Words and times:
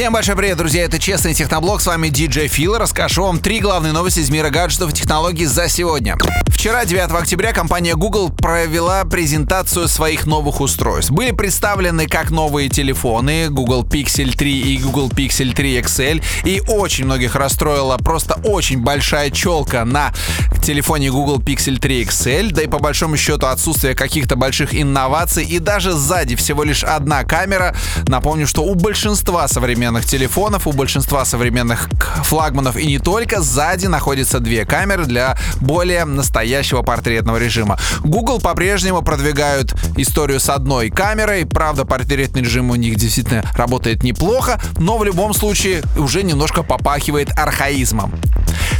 Всем 0.00 0.14
большой 0.14 0.34
привет, 0.34 0.56
друзья! 0.56 0.84
Это 0.84 0.98
Честный 0.98 1.34
Техноблог, 1.34 1.82
с 1.82 1.86
вами 1.86 2.08
DJ 2.08 2.48
Фил. 2.48 2.78
Расскажу 2.78 3.22
вам 3.22 3.38
три 3.38 3.60
главные 3.60 3.92
новости 3.92 4.20
из 4.20 4.30
мира 4.30 4.48
гаджетов 4.48 4.92
и 4.92 4.94
технологий 4.94 5.44
за 5.44 5.68
сегодня. 5.68 6.16
Вчера, 6.46 6.86
9 6.86 7.10
октября, 7.12 7.52
компания 7.52 7.94
Google 7.94 8.30
провела 8.30 9.04
презентацию 9.04 9.88
своих 9.88 10.26
новых 10.26 10.60
устройств. 10.60 11.10
Были 11.10 11.32
представлены 11.32 12.06
как 12.06 12.30
новые 12.30 12.70
телефоны 12.70 13.48
Google 13.48 13.82
Pixel 13.82 14.36
3 14.36 14.74
и 14.74 14.78
Google 14.78 15.10
Pixel 15.10 15.54
3 15.54 15.78
XL. 15.80 16.22
И 16.44 16.62
очень 16.68 17.06
многих 17.06 17.34
расстроила 17.34 17.96
просто 17.98 18.40
очень 18.44 18.80
большая 18.80 19.30
челка 19.30 19.84
на 19.84 20.12
телефоне 20.62 21.10
Google 21.10 21.40
Pixel 21.40 21.78
3 21.78 22.04
XL. 22.04 22.52
Да 22.52 22.62
и 22.62 22.66
по 22.66 22.78
большому 22.78 23.16
счету 23.16 23.46
отсутствие 23.46 23.94
каких-то 23.94 24.36
больших 24.36 24.74
инноваций. 24.74 25.44
И 25.44 25.58
даже 25.58 25.92
сзади 25.92 26.36
всего 26.36 26.62
лишь 26.62 26.84
одна 26.84 27.24
камера. 27.24 27.74
Напомню, 28.06 28.46
что 28.46 28.62
у 28.62 28.74
большинства 28.74 29.48
современных 29.48 29.89
телефонов, 29.98 30.66
у 30.66 30.72
большинства 30.72 31.24
современных 31.24 31.88
флагманов 32.22 32.76
и 32.76 32.86
не 32.86 32.98
только, 32.98 33.40
сзади 33.42 33.86
находятся 33.86 34.38
две 34.38 34.64
камеры 34.64 35.04
для 35.04 35.36
более 35.60 36.04
настоящего 36.04 36.82
портретного 36.82 37.38
режима. 37.38 37.78
Google 38.00 38.40
по-прежнему 38.40 39.02
продвигают 39.02 39.74
историю 39.96 40.38
с 40.38 40.48
одной 40.48 40.90
камерой. 40.90 41.44
Правда, 41.46 41.84
портретный 41.84 42.42
режим 42.42 42.70
у 42.70 42.76
них 42.76 42.96
действительно 42.96 43.44
работает 43.56 44.02
неплохо, 44.02 44.60
но 44.78 44.96
в 44.98 45.04
любом 45.04 45.34
случае 45.34 45.82
уже 45.96 46.22
немножко 46.22 46.62
попахивает 46.62 47.36
архаизмом. 47.36 48.12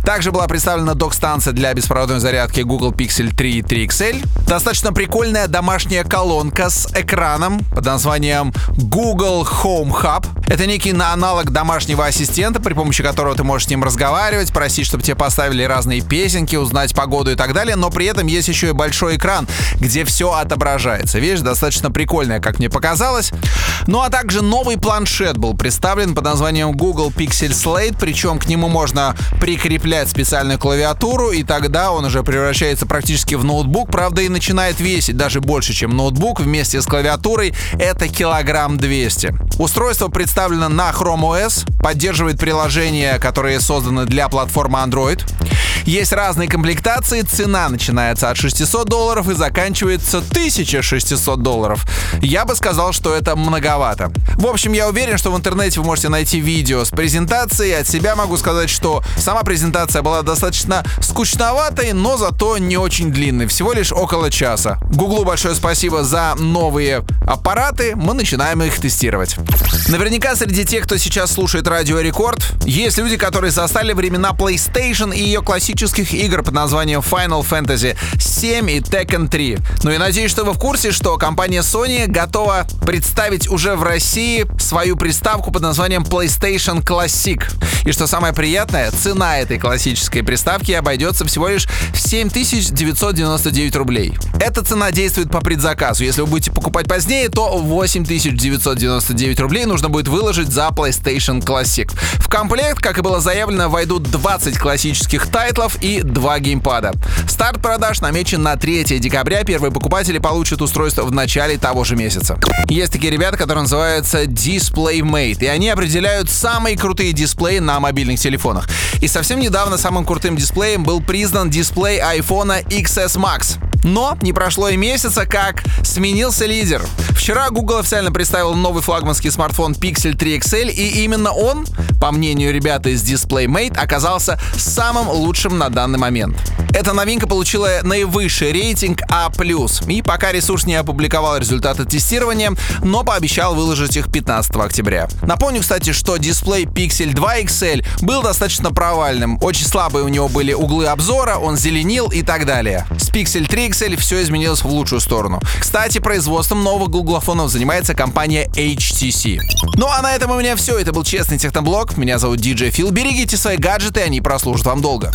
Также 0.04 0.32
была 0.32 0.46
представлена 0.48 0.94
док-станция 0.94 1.52
для 1.52 1.72
беспроводной 1.74 2.20
зарядки 2.20 2.60
Google 2.60 2.92
Pixel 2.92 3.34
3 3.34 3.58
и 3.58 3.62
3 3.62 3.86
XL. 3.86 4.26
Достаточно 4.46 4.92
прикольная 4.92 5.46
домашняя 5.46 6.04
колонка 6.04 6.70
с 6.70 6.88
экраном 6.94 7.60
под 7.74 7.84
названием 7.84 8.52
Google 8.76 9.46
Home 9.62 9.90
Hub. 9.90 10.26
Это 10.48 10.66
некий 10.66 10.90
аналог 10.90 11.50
домашнего 11.50 12.06
ассистента, 12.06 12.60
при 12.60 12.74
помощи 12.74 13.02
которого 13.02 13.36
ты 13.36 13.44
можешь 13.44 13.68
с 13.68 13.70
ним 13.70 13.84
разговаривать, 13.84 14.52
просить, 14.52 14.86
чтобы 14.86 15.04
тебе 15.04 15.14
поставили 15.14 15.62
разные 15.62 16.00
песенки, 16.00 16.56
узнать 16.56 16.94
погоду 16.94 17.30
и 17.30 17.36
так 17.36 17.52
далее, 17.52 17.76
но 17.76 17.90
при 17.90 18.06
этом 18.06 18.26
есть 18.26 18.48
еще 18.48 18.70
и 18.70 18.72
большой 18.72 19.16
экран, 19.16 19.46
где 19.76 20.04
все 20.04 20.32
отображается. 20.32 21.20
Вещь 21.20 21.40
достаточно 21.40 21.90
прикольная, 21.90 22.40
как 22.40 22.58
мне 22.58 22.68
показалось. 22.68 23.30
Ну 23.86 24.00
а 24.00 24.08
также 24.08 24.42
новый 24.42 24.76
планшет 24.76 25.38
был 25.38 25.54
представлен 25.56 26.14
под 26.14 26.24
названием 26.24 26.72
Google 26.72 27.10
Pixel 27.10 27.50
Slate, 27.50 27.96
причем 28.00 28.38
к 28.38 28.46
нему 28.46 28.68
можно 28.68 29.14
прикреплять 29.40 29.89
специальную 30.08 30.58
клавиатуру, 30.58 31.30
и 31.30 31.42
тогда 31.42 31.92
он 31.92 32.04
уже 32.04 32.22
превращается 32.22 32.86
практически 32.86 33.34
в 33.34 33.44
ноутбук, 33.44 33.90
правда 33.90 34.22
и 34.22 34.28
начинает 34.28 34.80
весить 34.80 35.16
даже 35.16 35.40
больше, 35.40 35.72
чем 35.72 35.96
ноутбук. 35.96 36.40
Вместе 36.40 36.80
с 36.80 36.86
клавиатурой 36.86 37.54
это 37.78 38.08
килограмм 38.08 38.78
200. 38.78 39.34
Устройство 39.58 40.08
представлено 40.08 40.68
на 40.68 40.90
Chrome 40.90 41.22
OS, 41.22 41.66
поддерживает 41.82 42.38
приложения, 42.38 43.18
которые 43.18 43.60
созданы 43.60 44.06
для 44.06 44.28
платформы 44.28 44.78
Android. 44.78 45.22
Есть 45.90 46.12
разные 46.12 46.48
комплектации, 46.48 47.22
цена 47.22 47.68
начинается 47.68 48.30
от 48.30 48.36
600 48.36 48.88
долларов 48.88 49.28
и 49.28 49.34
заканчивается 49.34 50.18
1600 50.18 51.42
долларов. 51.42 51.84
Я 52.22 52.44
бы 52.44 52.54
сказал, 52.54 52.92
что 52.92 53.12
это 53.12 53.34
многовато. 53.34 54.12
В 54.36 54.46
общем, 54.46 54.72
я 54.72 54.88
уверен, 54.88 55.18
что 55.18 55.32
в 55.32 55.36
интернете 55.36 55.80
вы 55.80 55.86
можете 55.86 56.08
найти 56.08 56.38
видео 56.38 56.84
с 56.84 56.90
презентацией. 56.90 57.76
От 57.76 57.88
себя 57.88 58.14
могу 58.14 58.36
сказать, 58.36 58.70
что 58.70 59.02
сама 59.16 59.42
презентация 59.42 60.02
была 60.02 60.22
достаточно 60.22 60.84
скучноватой, 61.00 61.92
но 61.92 62.16
зато 62.16 62.58
не 62.58 62.76
очень 62.76 63.10
длинной, 63.10 63.48
всего 63.48 63.72
лишь 63.72 63.90
около 63.90 64.30
часа. 64.30 64.78
Гуглу 64.92 65.24
большое 65.24 65.56
спасибо 65.56 66.04
за 66.04 66.36
новые 66.38 67.04
аппараты, 67.26 67.96
мы 67.96 68.14
начинаем 68.14 68.62
их 68.62 68.78
тестировать. 68.78 69.34
Наверняка 69.88 70.36
среди 70.36 70.64
тех, 70.64 70.84
кто 70.84 70.98
сейчас 70.98 71.32
слушает 71.32 71.66
Радио 71.66 71.98
Рекорд, 71.98 72.40
есть 72.64 72.96
люди, 72.98 73.16
которые 73.16 73.50
застали 73.50 73.92
времена 73.92 74.30
PlayStation 74.30 75.12
и 75.12 75.20
ее 75.20 75.42
классических 75.80 76.12
игр 76.12 76.42
под 76.42 76.52
названием 76.52 77.00
Final 77.00 77.42
Fantasy 77.42 77.96
7 78.18 78.70
и 78.70 78.80
Tekken 78.80 79.28
3. 79.28 79.58
Ну 79.82 79.90
и 79.90 79.96
надеюсь, 79.96 80.30
что 80.30 80.44
вы 80.44 80.52
в 80.52 80.58
курсе, 80.58 80.92
что 80.92 81.16
компания 81.16 81.60
Sony 81.60 82.06
готова 82.06 82.66
представить 82.84 83.48
уже 83.48 83.76
в 83.76 83.82
России 83.82 84.46
свою 84.60 84.96
приставку 84.96 85.50
под 85.50 85.62
названием 85.62 86.02
PlayStation 86.02 86.84
Classic. 86.84 87.42
И 87.86 87.92
что 87.92 88.06
самое 88.06 88.34
приятное, 88.34 88.90
цена 88.90 89.38
этой 89.38 89.58
классической 89.58 90.22
приставки 90.22 90.72
обойдется 90.72 91.24
всего 91.24 91.48
лишь 91.48 91.66
в 91.94 91.98
7999 91.98 93.76
рублей. 93.76 94.18
Эта 94.38 94.62
цена 94.62 94.90
действует 94.90 95.30
по 95.30 95.40
предзаказу. 95.40 96.04
Если 96.04 96.20
вы 96.20 96.26
будете 96.26 96.52
покупать 96.52 96.88
позднее, 96.88 97.30
то 97.30 97.56
8999 97.56 99.40
рублей 99.40 99.64
нужно 99.64 99.88
будет 99.88 100.08
выложить 100.08 100.48
за 100.48 100.68
PlayStation 100.68 101.40
Classic. 101.40 101.90
В 102.16 102.28
комплект, 102.28 102.80
как 102.80 102.98
и 102.98 103.00
было 103.00 103.20
заявлено, 103.20 103.70
войдут 103.70 104.02
20 104.02 104.58
классических 104.58 105.26
тайтлов 105.28 105.69
и 105.80 106.02
2 106.02 106.40
геймпада. 106.40 106.92
Старт 107.28 107.60
продаж 107.60 108.00
намечен 108.00 108.42
на 108.42 108.56
3 108.56 108.98
декабря. 108.98 109.44
Первые 109.44 109.72
покупатели 109.72 110.18
получат 110.18 110.62
устройство 110.62 111.02
в 111.02 111.12
начале 111.12 111.58
того 111.58 111.84
же 111.84 111.96
месяца. 111.96 112.38
Есть 112.68 112.92
такие 112.92 113.12
ребята, 113.12 113.36
которые 113.36 113.62
называются 113.62 114.24
DisplayMate, 114.24 115.44
и 115.44 115.46
они 115.46 115.68
определяют 115.68 116.30
самые 116.30 116.76
крутые 116.76 117.12
дисплеи 117.12 117.58
на 117.58 117.80
мобильных 117.80 118.18
телефонах. 118.20 118.68
И 119.00 119.08
совсем 119.08 119.40
недавно 119.40 119.78
самым 119.78 120.04
крутым 120.04 120.36
дисплеем 120.36 120.82
был 120.84 121.00
признан 121.00 121.50
дисплей 121.50 122.00
iPhone 122.00 122.64
XS 122.66 123.16
Max. 123.16 123.69
Но 123.84 124.16
не 124.22 124.32
прошло 124.32 124.68
и 124.68 124.76
месяца, 124.76 125.26
как 125.26 125.62
сменился 125.82 126.46
лидер. 126.46 126.82
Вчера 127.10 127.50
Google 127.50 127.78
официально 127.78 128.10
представил 128.10 128.54
новый 128.54 128.82
флагманский 128.82 129.30
смартфон 129.30 129.72
Pixel 129.72 130.16
3 130.16 130.38
XL, 130.38 130.70
и 130.70 131.04
именно 131.04 131.32
он, 131.32 131.66
по 132.00 132.12
мнению 132.12 132.52
ребят 132.52 132.86
из 132.86 133.02
DisplayMate, 133.02 133.76
оказался 133.76 134.40
самым 134.56 135.08
лучшим 135.08 135.58
на 135.58 135.68
данный 135.68 135.98
момент. 135.98 136.36
Эта 136.72 136.92
новинка 136.92 137.26
получила 137.26 137.80
наивысший 137.82 138.52
рейтинг 138.52 139.02
А+, 139.08 139.30
и 139.88 140.02
пока 140.02 140.32
ресурс 140.32 140.66
не 140.66 140.76
опубликовал 140.76 141.36
результаты 141.38 141.84
тестирования, 141.84 142.52
но 142.82 143.02
пообещал 143.02 143.54
выложить 143.54 143.96
их 143.96 144.10
15 144.10 144.54
октября. 144.56 145.08
Напомню, 145.22 145.60
кстати, 145.60 145.92
что 145.92 146.16
дисплей 146.16 146.64
Pixel 146.64 147.12
2 147.12 147.40
XL 147.40 147.86
был 148.02 148.22
достаточно 148.22 148.70
провальным. 148.70 149.38
Очень 149.42 149.66
слабые 149.66 150.04
у 150.04 150.08
него 150.08 150.28
были 150.28 150.52
углы 150.52 150.86
обзора, 150.86 151.36
он 151.36 151.56
зеленил 151.56 152.08
и 152.08 152.22
так 152.22 152.46
далее. 152.46 152.86
С 152.98 153.10
Pixel 153.10 153.46
3 153.46 153.69
XL 153.70 153.96
все 153.96 154.22
изменилось 154.22 154.62
в 154.62 154.66
лучшую 154.66 155.00
сторону. 155.00 155.40
Кстати, 155.58 155.98
производством 155.98 156.62
новых 156.62 156.90
гуглофонов 156.90 157.50
занимается 157.50 157.94
компания 157.94 158.48
HTC. 158.54 159.38
Ну 159.76 159.86
а 159.88 160.02
на 160.02 160.12
этом 160.12 160.30
у 160.30 160.38
меня 160.38 160.56
все. 160.56 160.78
Это 160.78 160.92
был 160.92 161.04
Честный 161.04 161.38
Техноблог. 161.38 161.96
Меня 161.96 162.18
зовут 162.18 162.40
DJ 162.40 162.70
Фил. 162.70 162.90
Берегите 162.90 163.36
свои 163.36 163.56
гаджеты, 163.56 164.00
они 164.00 164.20
прослужат 164.20 164.66
вам 164.66 164.80
долго. 164.80 165.12